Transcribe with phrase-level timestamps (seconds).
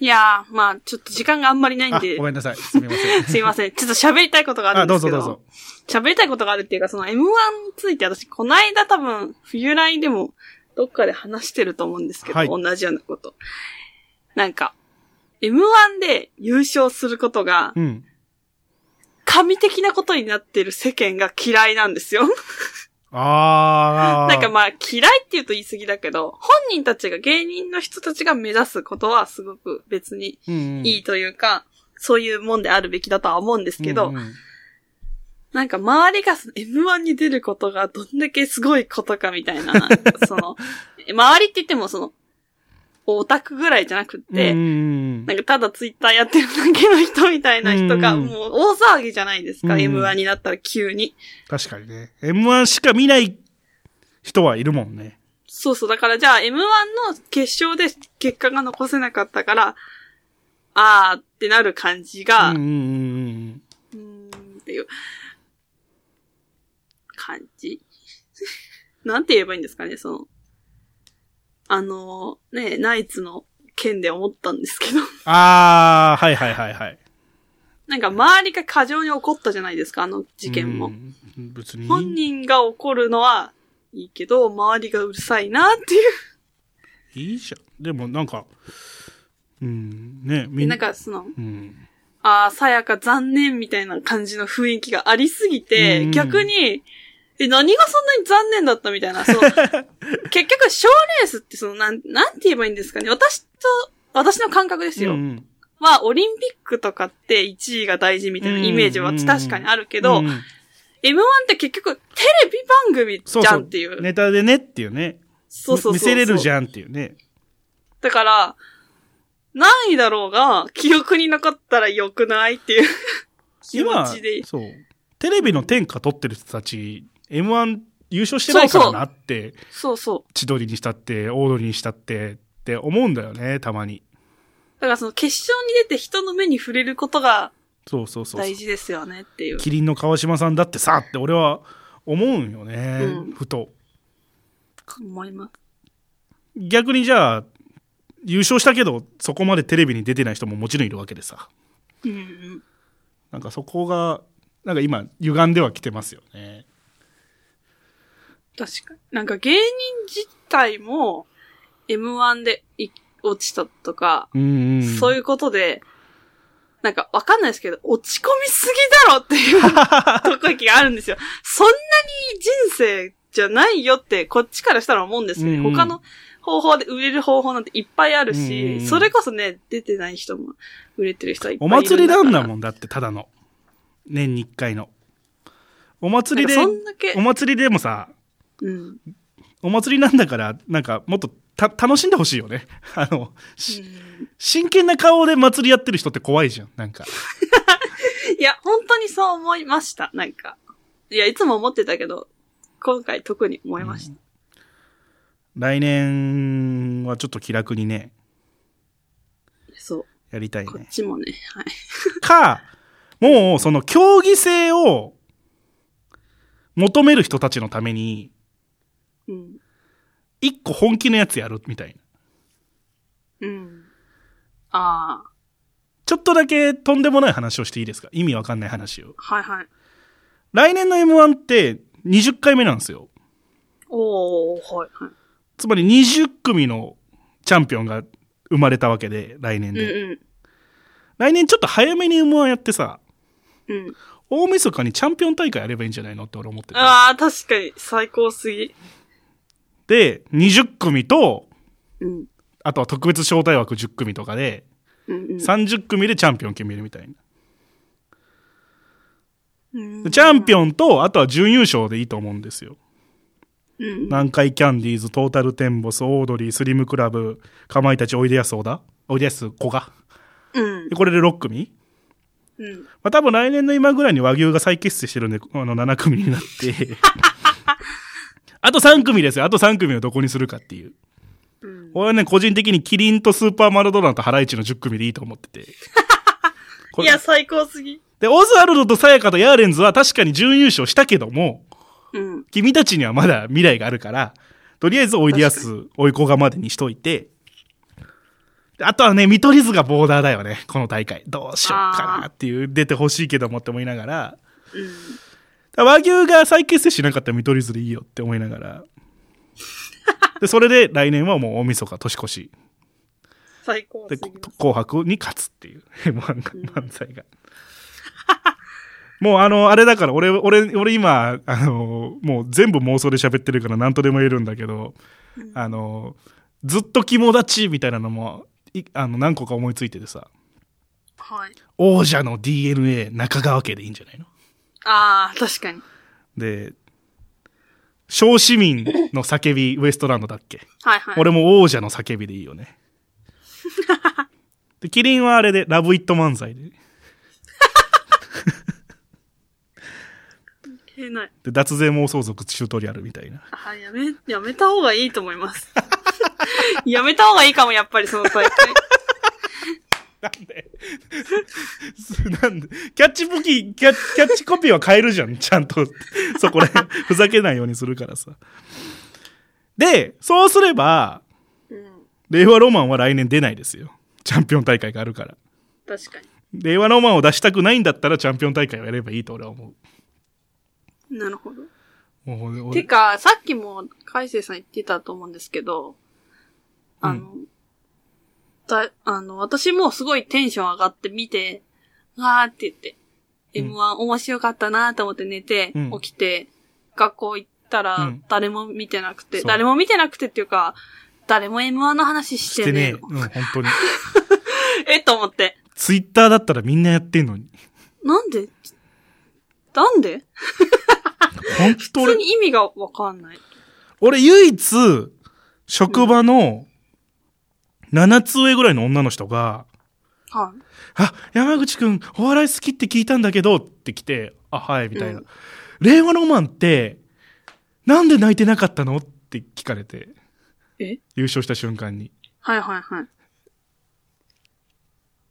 [0.00, 2.56] いやー、まあ、ちょっと時間があんまりないんあ、でご、めんなさい。
[2.56, 3.24] すみません。
[3.24, 3.70] すいません。
[3.72, 5.18] ちょっと喋りたいことがあるあ、んですけど。
[5.18, 5.42] どうぞどうぞ。
[5.88, 7.22] 喋りたいことがあるっていうか、その M1 に
[7.76, 10.32] ついて私、この間多分、冬来でも、
[10.74, 13.34] どっかで話してると思うんですけど、はい同じようなこと。
[14.34, 14.74] なんか、
[15.42, 15.60] M1
[16.00, 18.04] で優勝することが、うん。
[19.26, 22.22] 神的なことになってる世間が嫌いなんですよ。
[23.12, 24.32] あー。
[24.32, 31.64] なんかまあ、嫌いって言うと言い過ぎだけど、本人たちが、芸人の人たちが目指すことはすごく別にうんうん、いいというか、
[31.96, 34.32] そういうもんであるべきだとは思うんですけど、うんうん
[35.52, 39.88] なんか周りがその M1 に出ることがどんだけすごいことかみたいな、な
[40.26, 40.56] その、
[41.10, 42.12] 周りって言ってもその、
[43.18, 51.14] オタクぐらいじゃなくって、なんかただツイッターやってるだけの人みたいな人がうんもう大騒ぎじゃないですか、うん M1 になったら急に。
[51.48, 52.12] 確かにね。
[52.22, 53.36] M1 しか見ない
[54.22, 55.18] 人はいるもんね。
[55.46, 56.64] そうそう、だからじゃあ M1 の
[57.30, 59.76] 決勝で結果が残せなかったから、
[60.74, 62.56] あーってなる感じが、うん
[63.94, 64.30] うん
[64.60, 64.86] っていう
[67.16, 67.80] 感じ。
[69.04, 70.28] なんて言えばいいんですかね、その、
[71.72, 73.44] あの、ね、ナイツの
[73.76, 76.98] 件で思ったんですけど、あー、はいはいはいはい。
[77.86, 80.86] なんか周りが過剰に怒ったじゃないですか、あの事件も。
[80.86, 81.14] うん。
[81.54, 81.86] 別に。
[81.86, 83.52] 本人が怒るのは
[83.92, 87.30] いいけど、周りがうるさいなっていう。
[87.30, 87.82] いいじゃん。
[87.82, 88.46] でもなんか、
[89.62, 91.88] うん、ね、みんなんかその、うん。
[92.22, 96.82] ああ、さやか残念みたいな感じの雰囲気がありすぎて、うん逆に、
[97.40, 99.40] え、何がそんなに残念だったみたいな、そう。
[100.30, 100.88] 結局、賞
[101.20, 103.08] レースってその、なん、なんて言えばいいんですかね。
[103.08, 103.48] 私と、
[104.12, 105.12] 私の感覚ですよ。
[105.12, 105.46] うん
[105.80, 110.42] は、オリンピックとかって1位が大事みたいなイメージは確かにあるけど、うん
[111.02, 112.00] M1 って結局、テ
[112.44, 112.58] レビ
[112.92, 114.02] 番組じゃんっていう。
[114.02, 115.18] ネタでねっていうね。
[115.48, 116.14] そうそうそうそう。
[116.14, 116.52] 見せれるじん。
[116.52, 117.16] ゃんっていうね。
[118.02, 118.56] だから、
[119.54, 122.88] 何位だろうが、記憶に残ったら良くないっていう
[123.62, 124.62] 気今持ちで。、そう。
[125.18, 127.78] テレビの天下取ってる人たち、M1
[128.10, 130.32] 優勝してないからなって、そうそう。
[130.34, 134.02] 千鳥にしたって、オードリーにしたって、って思うんだよね、たまに。
[134.80, 137.52] だからその決勝に出て人の目に触れることが
[137.86, 138.40] そうそうそう。
[138.40, 139.58] 大事ですよねっていう。
[139.58, 141.60] キリンの川島さんだってさって俺は
[142.06, 143.68] 思うんよね、うんふと。
[145.00, 145.52] 思います。
[146.56, 147.44] 逆にじゃあ、
[148.24, 151.48] 優勝したけど、そこまでテレビに出てない人ももちろんいるわけでさ。
[152.04, 152.62] うんうん。
[153.30, 154.20] なんかそこが、
[154.64, 156.66] なんか今、歪んではきてますよね。
[158.60, 159.00] 確かに。
[159.10, 159.60] なんか芸人
[160.06, 161.26] 自体も
[161.88, 162.90] M1 でい
[163.22, 164.82] 落ちたとか、うんうん。
[164.98, 165.82] そういうことで、
[166.82, 169.68] なんかわかんないですけど、落ち込みすぎだろっていう と
[170.38, 171.16] こがあるんですよ。
[171.42, 175.52] そんなに人生じゃないよって、こっちからしたら思うんですよね。
[175.58, 176.02] うんうん他の
[176.42, 180.54] 方法で売れる方法なんていっぱいあるし、うんうんそれこそね、出てない人も
[180.96, 181.98] 売れてる人はいっぱいおいるんだから。
[181.98, 183.28] 祭りなんだもんだって、ただの。
[184.06, 184.88] 年に一回の。
[186.00, 186.56] お祭りで
[187.14, 188.08] お祭りでもさ、
[188.62, 188.98] うん。
[189.62, 192.66] お祭りなんだから、なんかもっとた楽しんでほしいよね。
[192.94, 193.84] あの、し
[194.38, 196.70] 真剣な顔で祭りやってる人って怖いじゃん。
[196.76, 197.04] なんか。
[198.38, 200.10] いや、本当にそう思いました。
[200.14, 200.56] なんか。
[201.10, 202.28] いや、いつも思ってたけど、
[202.80, 204.16] 今回特に思いました。
[205.56, 208.12] 来年はちょっと気楽にね、
[209.74, 210.04] そう。
[210.30, 210.86] やりたいこっね。
[210.90, 211.34] ちもね。
[211.54, 211.64] はい。
[212.20, 212.62] か、
[213.18, 215.14] もうその競技性を
[216.76, 218.30] 求める人たちのために、
[219.30, 219.60] うん。
[220.40, 221.96] 一個本気のやつやるみたい
[223.40, 223.48] な。
[223.48, 223.84] うん。
[224.70, 225.30] ああ。
[226.06, 228.08] ちょっとだけとんでもない話をしていいですか？
[228.10, 229.14] 意味わかんない話を。
[229.16, 229.66] はいはい。
[230.52, 233.08] 来年の M1 って20回目なんですよ。
[233.88, 235.12] おー、はいはい。
[235.56, 236.96] つまり20組の
[237.44, 238.02] チャンピオンが
[238.48, 240.02] 生まれたわけで、来年うんで。
[240.02, 240.18] うん。
[241.18, 242.98] 来年ちょっと早めに M1 やってさ、
[243.68, 243.94] うん。
[244.30, 246.24] 大晦日にチャンピオン大会やればいいんじゃないの？
[246.24, 246.80] って俺思ってて。
[246.80, 248.74] ああ、確かに最高すぎ。
[249.90, 251.48] で、20組と、
[251.98, 252.26] うん。
[252.62, 254.62] あとは特別招待枠10組とかで、
[255.08, 257.14] うんうん30組でチャンピオン決めるみたいな。
[260.10, 262.76] チャンピオンと、あとは準優勝でいいと思うんですよ。
[263.80, 264.02] うん。
[264.04, 269.90] 南海キャンディーズ、トータルテンボス、オードリー、スリムクラブ、かまいたち、おいでやす小田おいでやすこが。
[270.54, 270.94] うんで。
[270.94, 271.72] これで6組
[272.58, 272.74] うん。
[272.76, 276.96] まあ、多分来年の今ぐらいに和牛が再結成してるんで、あの7組になって。
[278.60, 279.44] あと3組ですよ。
[279.44, 280.92] あと3組をどこにするかっていう。
[281.62, 281.90] うん。
[281.94, 285.66] 俺はね、個人的にキリンとスーパーマラドーナとハライチの10組でいいと思ってて。
[286.98, 288.00] いや、最高すぎ。
[288.18, 291.64] で、オズワルドとサヤカとヤーレンズは確かに準優勝したけども、
[292.12, 292.44] うん。
[292.50, 294.34] 君たちにはまだ未来があるから、
[294.78, 297.28] とりあえずおいでやす、おいこがまでにしといて、
[298.78, 301.22] であとはね、見取り図がボーダーだよね、この大会。
[301.26, 304.38] どうしようかなっていう、出てほしいけどもって思いながら、
[304.74, 304.90] うん。
[305.84, 308.84] 和牛が再結成しなかったら見取り図でいいよって思いながら。
[310.40, 312.50] で、それで来年はもう大晦日、年越し。
[313.62, 314.16] 最高で。
[314.16, 317.24] 紅白に勝つっていう、 漫才が。
[319.20, 324.94] もうあの、あれだから、俺、俺、俺今、あの、もう全部妄想で喋ってるから何とでも言えるんだけど、
[325.54, 326.16] あの、
[326.64, 330.28] ずっと肝立ちみたいなのも、いあの、何個か思いついててさ、
[331.18, 331.52] はい。
[331.76, 334.24] 王者の DNA 中川家でいいんじゃないの？
[334.84, 335.82] ああ、確かに。
[336.36, 336.72] で、
[338.08, 340.66] 小市民の叫びウエストランドだっけ？
[340.82, 341.14] はいはい。
[341.18, 342.76] 俺も王者の叫びでいいよね。
[344.80, 346.72] で、キリンはあれで、ラブイット漫才で。
[350.96, 351.30] えない。
[351.44, 353.42] で、脱税妄想族チュートリアルみたいな。
[353.66, 355.72] あ、やめ、やめた方がいいと思います。
[356.84, 358.50] やめた方がいいかも、やっぱりその大会。
[360.20, 360.70] なんで？
[362.42, 362.68] なんで？
[362.94, 365.86] キャッチコピー、キャッキャッチコピーは変えるじゃん、ちゃんと。
[366.38, 368.36] そこら辺、ふざけないようにするからさ。
[369.78, 371.22] で、そうすれば、
[371.70, 371.86] うん。
[372.28, 373.92] 令和ロマンは来年出ないですよ。
[374.24, 375.36] チャンピオン大会があるから。
[375.86, 376.18] 確か
[376.52, 379.74] 令和ロマンを出したくないんだったらチャンピオン大会をやればいいと俺は思
[381.10, 381.18] に。
[381.18, 381.62] なるほど。
[381.62, 381.66] う。
[382.26, 385.96] もうて俺か、さっきも、海星さん言ってたと思うんですけど、
[387.00, 387.34] あの、
[388.70, 391.62] だ、あの、私もすごいテンション上がって見て、
[392.16, 393.00] わーって言って、うん
[393.52, 396.46] M1 面白かったなと思って寝て、うん起きて、
[396.96, 400.74] 学校行ったうらん、誰も見てなくて、そう誰も見てなくてっていうか、
[401.26, 402.98] 誰も M1 の話ししててねえの。。
[402.98, 403.68] ねうん、本当に。
[404.88, 405.56] えと思って。
[405.74, 407.46] ツイッターだったらみんなやってんのに。
[408.04, 408.48] なんで？
[409.74, 410.24] なんで？
[411.58, 413.38] 本当に意味がわかんない。
[414.00, 414.76] 俺唯一、
[415.66, 416.66] 職場の
[417.92, 419.66] 7つ上ぐらいの女の人が、
[420.30, 420.62] はい。
[420.94, 425.20] あ、山口くん、お笑い好きって聞いたんだけどって来て、あ、はい、みたいな。
[425.20, 425.26] うん
[425.80, 426.98] 令和ロマンって、
[427.86, 430.10] なんで泣いてなかったのって聞かれて、
[430.78, 430.98] え？
[431.16, 432.12] 優勝した瞬間に。
[432.40, 433.06] はいはいはい。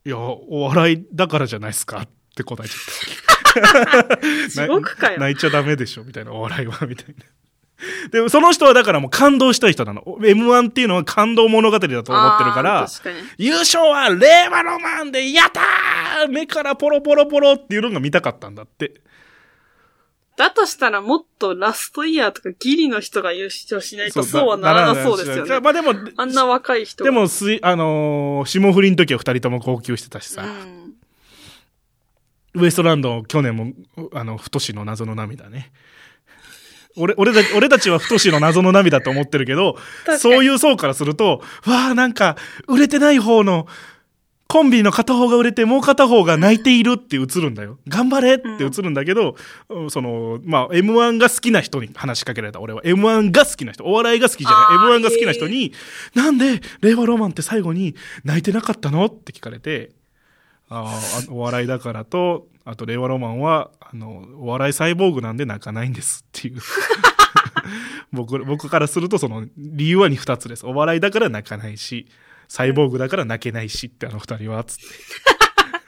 [0.05, 2.75] いや、お笑いだからじゃないですかって答えちゃ
[4.07, 4.17] った。
[4.49, 5.19] 地獄かよ。
[5.21, 7.25] 泣いちゃダメでしょみたいな、お笑いは、みたいな。
[8.11, 10.01] でもその人はだからもう感動したい人なの。
[10.01, 12.87] M1 っていうのは感動物語だと思ってるから。
[13.37, 19.01] 優勝は令和ロマンでやったー目からポロポロポロっていうのが見たかったんだって。
[20.35, 25.59] だとしたらもっとラストイヤーとかギリの人が優勝しないとそうはならなそうですよね。
[25.59, 27.11] まあでも、あんな若い人が。
[27.11, 30.93] でも、すい、あのー霜降りの時は二人とも号泣してたしさ、うん。
[32.61, 33.73] ウエストランド去年も、
[34.13, 35.73] あの、太しの謎の涙ね。
[36.97, 39.77] 俺、俺た俺たちは太しの謎の涙と思ってるけど、
[40.19, 42.35] そういう層からすると、わあなんか、
[42.67, 43.67] 売れてない方の、
[44.51, 47.77] コンビの片方が売れて、もう片方が泣いているって映るんだよ。
[47.87, 49.35] 頑張れって映るんだけど、
[49.69, 52.81] うんその、まあ、M1 が好きな人に話しかけられた、俺は。
[52.81, 53.83] M1 が好きな人。
[53.85, 54.59] お笑いが好きじゃない。
[54.61, 55.71] あー M1 が好きな人に、
[56.15, 57.93] なんで、令和ロマンって最後に
[58.23, 59.91] 泣いてなかったのって聞かれて、
[60.69, 60.99] あ
[61.29, 66.59] お笑いだからと、あと令和ロマンは、あの、お笑いサイボーグなんで泣かないんですっていう。
[68.13, 70.65] 僕、僕からするとその理由はに二つです。
[70.65, 72.07] お笑いだから泣かないし、
[72.47, 74.83] サイボーグだから泣けないしってあの二人は、つって。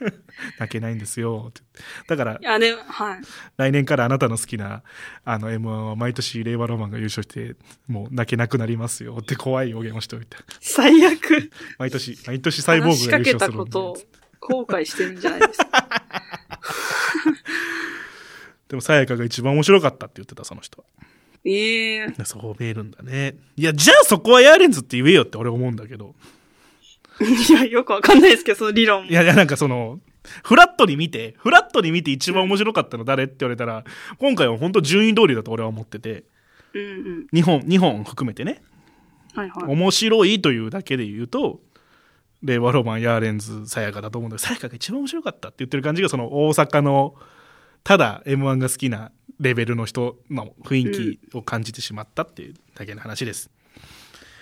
[0.58, 1.62] 泣けないんですよって。
[2.08, 3.20] だからい、や、でも、はい。
[3.56, 4.82] 来年からあなたの好きな、
[5.24, 10.38] あの M1 は毎年令和ロマンが優勝して、もう泣けなくなりますよって怖い予言をしておいた。
[10.60, 11.50] 最悪。
[11.78, 13.98] 毎年、毎年サイボーグが優勝するんでたことを
[14.42, 15.66] 後悔してるんじゃないですか。
[18.68, 20.84] でも、さやかが一番面白かったって言ってた、その人は。
[21.44, 23.36] ええそう見えるんだね。
[23.56, 26.14] いや、じゃあそこはヤーレンズって言えよって俺思うんだけど。
[27.20, 29.12] いや、よくわかんないですけど、その理論もい。
[29.12, 30.00] やいや、なんかその、
[30.44, 33.84] フラットに見て、フラットに見て一番面白かったの誰って言われたら、
[34.18, 36.24] 今回は本当順位通りだと俺は思ってて、
[36.74, 37.26] うんうん。
[37.32, 38.62] 日本、日本含めてね、
[39.34, 39.64] はいはい。
[39.64, 41.60] 面白いというだけで言うと、
[42.42, 47.14] 令和ロマン、ヤーレンズ、さやかだと思うんだけど、さやかが一番面白かったって言ってる感じが、その大阪の、
[47.84, 53.50] ただ M1 が好きなレベルの人の雰囲気を感じてしまったっていうだけの話です。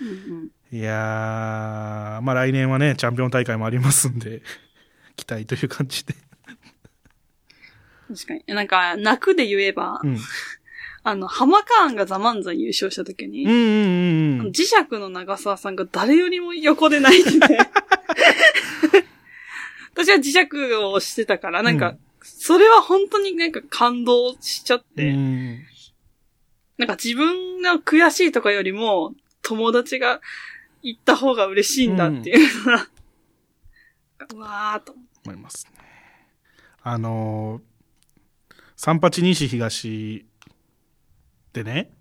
[0.01, 0.11] うんう
[0.45, 4.41] んいやー、まあ来年はね、チャンピオン大会もありますんで、
[5.17, 6.15] 期待という感じで。
[8.07, 8.43] 確かに。
[8.47, 10.17] なんか、泣くで言えば、うん。
[11.03, 14.47] あの、ハマカーンがザ・漫才優勝した時に、うんうんうんうん。
[14.49, 17.57] 磁石の長澤さんが誰よりも横で泣いてて、
[19.93, 25.59] 私は磁石をしてたから、なんか、うんそれは本当になんか感動しちゃって、うん
[26.77, 30.21] なんか自分の悔しいとかよりも、友達が
[30.81, 32.89] 行った方が嬉しいんだっていうのが、か。
[34.33, 34.95] うわーっと。
[35.25, 35.79] 思いますね。
[36.83, 37.71] あのー
[38.75, 40.25] 三八西東
[41.53, 41.91] でね、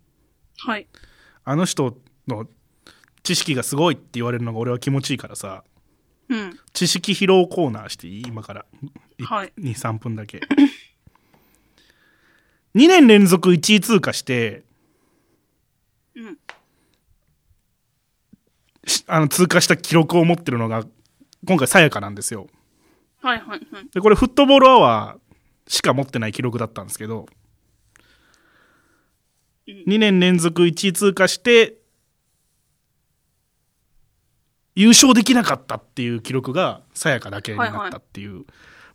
[0.59, 0.87] はい。
[1.45, 1.97] あの人
[2.29, 2.47] の
[3.23, 5.65] 知識がすごいって言われるのが俺は気持ちいいからさ、
[6.29, 6.59] うん。
[6.73, 8.23] 知識披露コーナーしていい？
[8.27, 8.65] 今から。
[9.19, 10.41] いはい2、3分だけ。
[12.77, 14.63] 2年連続1位通過して、
[16.15, 16.39] うん。
[18.87, 20.87] しあの通過した記録を持ってるのが、
[21.47, 22.47] 今回さやかなんですよ。
[23.21, 23.89] はいはいはい。
[23.93, 27.27] で、これフットボールアワーしか持ってない記録だったんですけど、
[29.87, 31.75] 2年連続1位通過して、
[34.75, 38.45] 優勝できなかったっていう記録がさやかだけになったっていう、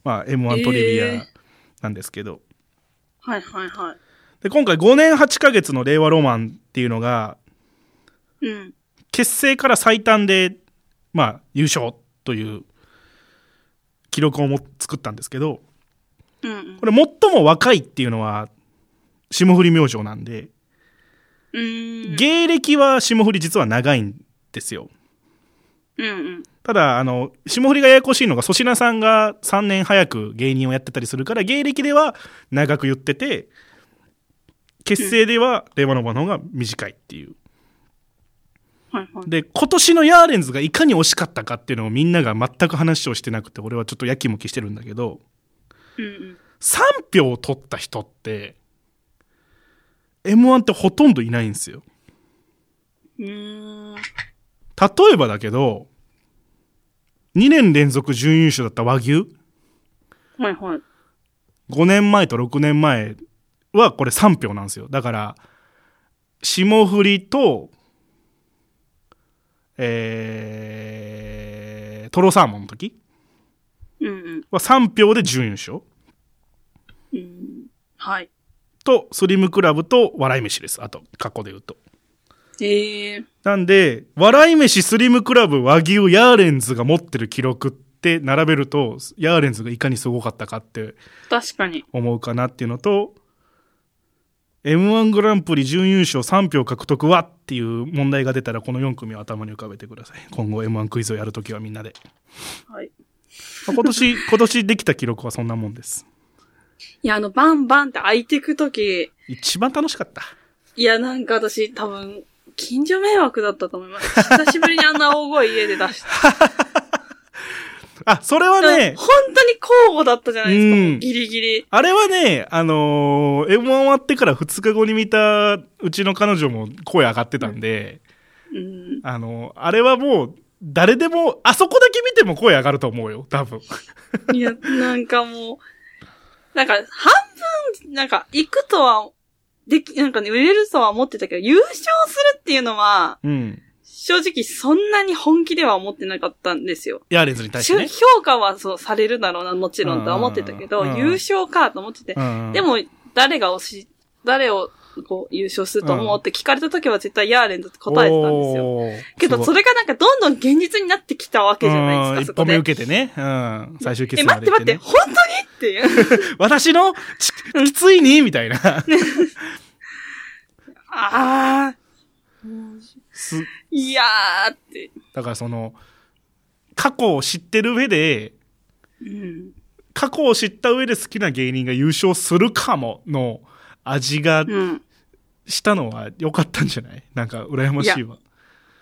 [0.04, 1.26] まあ M1 トリビアえー
[1.82, 2.42] なんですけど、
[3.22, 3.98] はいはいはい。
[4.42, 7.38] で、今回5年8ヶ月の令和ロマンっていうのが、
[8.42, 8.74] うん。
[9.12, 10.56] 結成から最短で、
[11.14, 12.64] まあ優勝という
[14.12, 15.62] 記録をも作ったんですけど、
[16.42, 16.78] うんうん。
[16.80, 18.50] これ最も若いっていうのは
[19.32, 20.50] 霜降り明星なんで。
[22.16, 24.16] 芸歴は霜降り実は長いん
[24.52, 24.90] ですよ。
[25.98, 26.44] うんうん。
[26.64, 32.16] ただ、あの、霜降りがややこしいのが、粗品さんが3年早く芸人をやってたりするから、芸歴では
[32.52, 33.48] 長く言ってて、
[34.84, 37.36] 結成では令和の場の方が短いっていう。
[38.92, 39.30] はいはい。
[39.30, 45.22] で、今年のヤーレンズがいかに惜しかったかっていうのをみんなが全く話をしてなくて、俺はちょっとやきもきしてるんだけど、
[45.98, 46.38] うんうん。
[46.60, 46.80] 3
[47.14, 48.56] 票取った人って、
[50.26, 51.84] M1 ってほとんどいないんですよ。
[53.18, 53.26] 例
[55.14, 55.88] えばだけど、
[57.36, 59.28] 2年連続準優勝だった和牛
[60.38, 60.82] はいはい。
[61.72, 63.16] 5年前と6年前
[63.74, 64.88] はこれ3票なんですよ。
[64.90, 65.36] だから、
[66.42, 67.70] 霜降りと、
[69.78, 72.96] えー、トロサーモンの時
[74.00, 74.42] うんうん。
[74.52, 75.82] は3票で準優勝
[77.14, 77.66] うん。
[77.98, 78.30] はい。
[78.86, 80.82] と、スリムクラブと笑い飯です。
[80.82, 81.76] あと、過去で言うと。
[82.62, 90.96] ええなんで、笑い飯、スリムクラブ、和牛、ヤーレンズが持ってる記録って並べると、ヤーレンズがいかにすごかったかって
[91.30, 91.84] 確かに。
[91.92, 93.14] 思うかなっていうのと、
[94.64, 100.18] M1 グランプリ準優勝3票獲得はっていう問題が出たらこの4組を頭に浮かべてください。
[100.32, 101.94] 今後 M1 クイズをやるときはみんなで。
[102.68, 102.90] はい。
[103.68, 106.08] まあ今年、今年できた記録はそんなもんです。
[107.04, 110.22] いや、あの、バンバンって開いてくとき、一番楽しかった。
[110.76, 112.24] いや、なんか私、多分、
[112.56, 114.22] 近所迷惑だったと思います。
[114.22, 116.08] 久しぶりにあんな大声家で出した。
[118.08, 120.76] あ、それはね本、当に交互だったじゃないですか。
[120.76, 121.66] うんギリギリ。
[121.70, 128.02] あれはね、あのー M1 終わってから2日後に見たうちの彼女も声上がってたんで、
[128.54, 129.00] うん。
[129.02, 133.60] あのーあれはもう、誰でも、あそこだけ見ても声上がると思うよ、多分。
[134.34, 135.58] いや、なんかもう、
[136.56, 137.14] なんか、半
[137.84, 139.10] 分、なんか、行くとは、
[139.68, 141.84] でき、なんかね、売れるとは思ってたけど、優勝す
[142.36, 143.62] るっていうのは、うん。
[143.84, 147.02] 正直そんなに本気では思ってなかったんですよ。
[147.10, 147.88] ヤーレンズに対してね。
[147.88, 152.78] 評価はそうされるだろうな、もちろんとは思ってたけど、うん優勝かと思ってて、うんで、も、
[153.14, 153.88] 誰が推し、
[154.24, 154.72] 誰を
[155.04, 158.80] こう優勝すると思うって聞かれた時は絶対ヤーレンズって答えてたんですよ。
[159.20, 162.74] けど、それがなんかどんどん現実になってきたわけじゃないですか、そこでうん一歩目。
[162.74, 163.14] 受けてね。
[163.18, 163.78] うん。
[163.82, 165.16] 最終決え、戦ま待って待って、ね本当に？
[165.46, 166.36] っていう。
[166.40, 167.32] 私のち
[167.66, 168.22] きついに？
[168.22, 168.56] みたいな。
[170.90, 171.76] ああ、
[173.12, 174.92] すいやーって。
[175.14, 175.74] だからその、
[176.76, 178.34] 過去を知ってる上で、
[179.02, 179.52] うん。
[179.94, 183.40] 過去を知った上で好きな芸人が優勝するかもの
[183.84, 184.82] 味がうん。
[185.48, 187.04] したのは良かったんじゃない？
[187.14, 188.18] なんか羨ましいわ。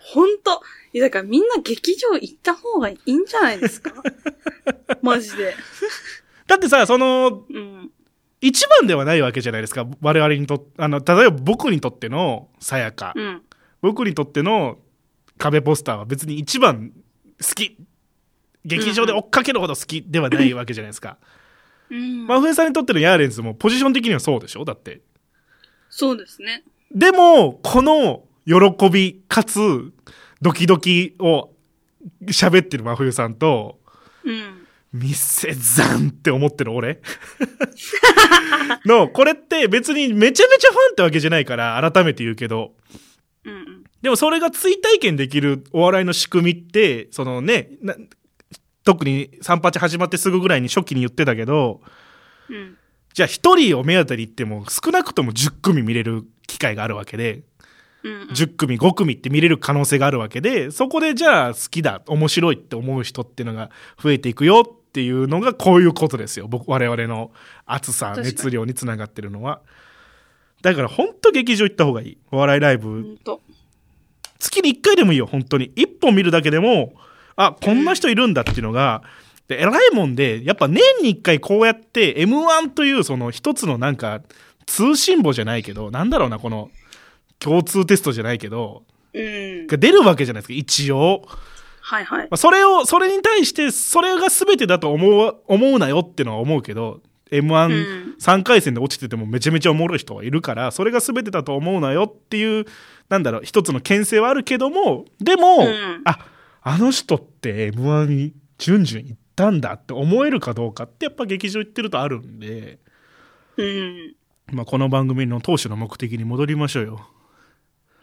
[0.00, 0.62] ほんと。
[0.92, 3.92] いや、だからみんな劇場行った方がいいんじゃないですか？
[5.02, 5.54] マジで。
[6.46, 7.90] だってさ、その、うん。
[8.40, 9.86] 一番ではないわけじゃないですか。
[10.02, 13.14] 我々にとあの、例えば僕にとってのさやか。
[13.16, 13.42] うん。
[13.80, 14.78] 僕にとっての
[15.38, 16.92] 壁ポスターは別に一番
[17.42, 17.78] 好き。
[18.66, 21.16] 劇場で追っかけるほど好きではないわけじゃないですか。
[21.90, 22.26] うん。
[22.26, 24.64] 真冬さんにとってのヤーレンズもポジション的にはそうでしょ？
[24.66, 25.00] だって。
[25.96, 26.64] そうですね。
[26.92, 29.92] でも、この喜びかつ
[30.42, 31.52] ドキドキを
[32.26, 33.78] 喋ってる真冬さんと、
[34.24, 34.66] うん。
[34.92, 37.00] 店残って思ってる俺？
[38.84, 42.74] の、これって別にめちゃめちゃファンってわけじゃないから、改めて言うけど、
[43.44, 43.84] うんうん。
[44.02, 47.94] でもそれが追体験できるお笑いの仕組みって、そのね、な
[48.82, 51.82] 特に38始まってすぐぐらいに初期に言ってたけど、
[52.50, 52.78] うん。
[53.14, 57.42] じゃあ一人を目当たり行っても少なくとも10組見れる機会があるわけで、うん
[58.04, 58.28] うん。
[58.28, 66.46] 10組、5組って見れる可能性があるわけで、そこでじゃあ好きだ、面白いって思う人っていうのが増えていくよっていうのがこういうことですよ。
[66.46, 67.32] 僕、我々の
[67.66, 69.62] 熱さ、熱量につながってるのは。
[70.62, 72.18] だから本当劇場行った方がいい。
[72.30, 73.40] お笑いライブ、ほんと。
[74.38, 75.70] 月に1回でもいいよ、本当に。
[75.72, 76.94] 1本見るだけでも、
[77.36, 79.02] あ、こんな人いるんだっていうのが、
[79.48, 84.22] で、偉いもんで、やっぱ年に1回こうやって M1 というその一つのなんか、
[84.66, 86.70] 通信簿じゃないけど、なんだろうな、この、
[87.38, 89.66] 共通テストじゃないけど、うん。
[89.66, 91.22] が出るわけじゃないですか、一応。
[91.82, 92.28] はいはいま。
[92.32, 102.64] あそれを、それに対して、それが全てだと思う、思うなよってのは思うけど、う M13 ん回戦で落ちててもめちゃめちゃおもろい人はいるから、それが全てだと思うなよっていう、
[103.08, 106.18] なんだろう、一つの牽制はあるけども、でも、うんあ、
[106.62, 112.78] あの人って M1 に順々行ったんだって思えるかどうかってやっぱ劇場行ってるとあるんで、
[113.56, 114.14] うん。
[114.52, 117.08] まあこの番組の当初の目的に戻りましょうよ。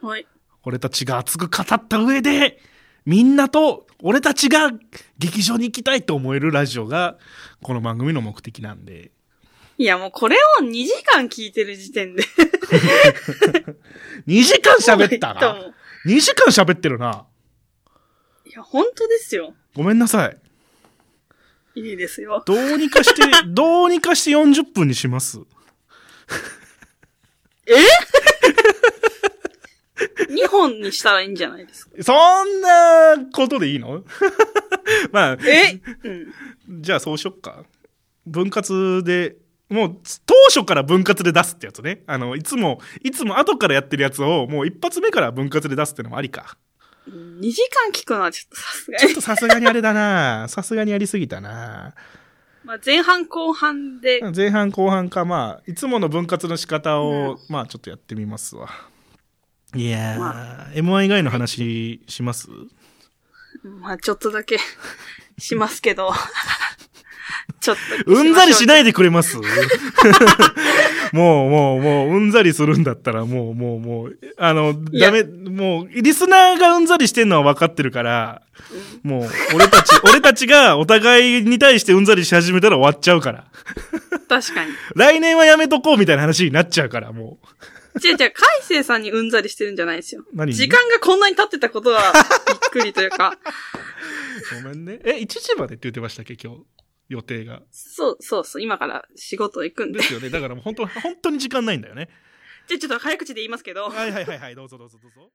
[0.01, 0.27] はい。
[0.63, 2.59] 俺たちが熱く語った上で、
[3.05, 4.71] みんなと俺たちが
[5.17, 7.17] 劇場に行きたいと思えるラジオが、
[7.61, 9.11] この番組の目的なんで。
[9.77, 12.23] いやもうこれを2時間聞いてる時点で。
[14.27, 15.41] 2時間喋ったな。
[15.41, 15.73] もういいと思う
[16.05, 17.25] 2時間喋ってるな。
[18.45, 19.53] いや、本当ですよ。
[19.75, 20.40] ごめんなさい。
[21.75, 22.43] いいですよ。
[22.45, 25.39] どうにかして、 どうにかして40分にします。
[30.29, 31.91] 2 本にしたらいいんじゃないですか？
[32.03, 34.03] そんなことでいいの？
[35.11, 35.79] まあ、え？
[36.03, 36.81] うん。
[36.81, 37.63] じゃあそうしよっか。
[38.25, 39.35] 分割で、
[39.69, 42.03] もう当初から分割で出すってやつね。
[42.07, 46.57] あの、いつも、いつも後からやってるやつをもう一発目から分割で出すってのもありか。
[47.09, 48.99] 2時間聞くのはちょっとさすがに。
[48.99, 51.93] ちょっとさすがにあれだな さすがにやりすぎたな
[52.63, 58.69] まあ前半後半で、前半後半か、まあ、いつもの分割の仕方を、まあちょっとやってみますわ。
[59.73, 62.49] いやー、ま M1 以外の話します？
[63.63, 64.59] まあちょっとだけ
[65.39, 66.13] しますけど。
[67.61, 68.11] ちょっと。
[68.11, 68.67] うんざりしい。
[68.67, 69.37] ないでくれます？
[71.11, 78.41] もう、もう、もう、うんざりするんだったら、もう、もう、もう、あの、ダメ、もう、リスナーがうんざりしてんのは分かってるから、
[79.03, 83.45] もう、俺たち、俺たちがお互いに対してうんざりし始めたら終わっちゃうから。
[84.29, 84.71] 確かに。
[84.95, 88.07] 来年はやめとこうみたいな話になっちゃうから、もう。
[88.07, 90.23] 違う違う、海星さんにうんざりしてるんじゃないですよ。
[90.33, 90.53] 何？
[90.53, 92.13] 時間がこんなに経ってたことは、
[92.47, 93.33] びっくりというか。
[94.63, 94.99] ごめんね。
[95.03, 96.61] え、1時までって言ってましたっけ、今日？
[97.11, 97.61] 予定が。
[97.71, 100.05] そう、そうそう、今から仕事行くんでで。
[100.05, 100.29] すよね。
[100.29, 102.09] だからもう本当、本当に時間ないんだよね。
[102.67, 103.89] じゃあちょっと早口で言いますけど。
[103.89, 105.31] はいはいはいはい、どうぞどうぞどうぞ。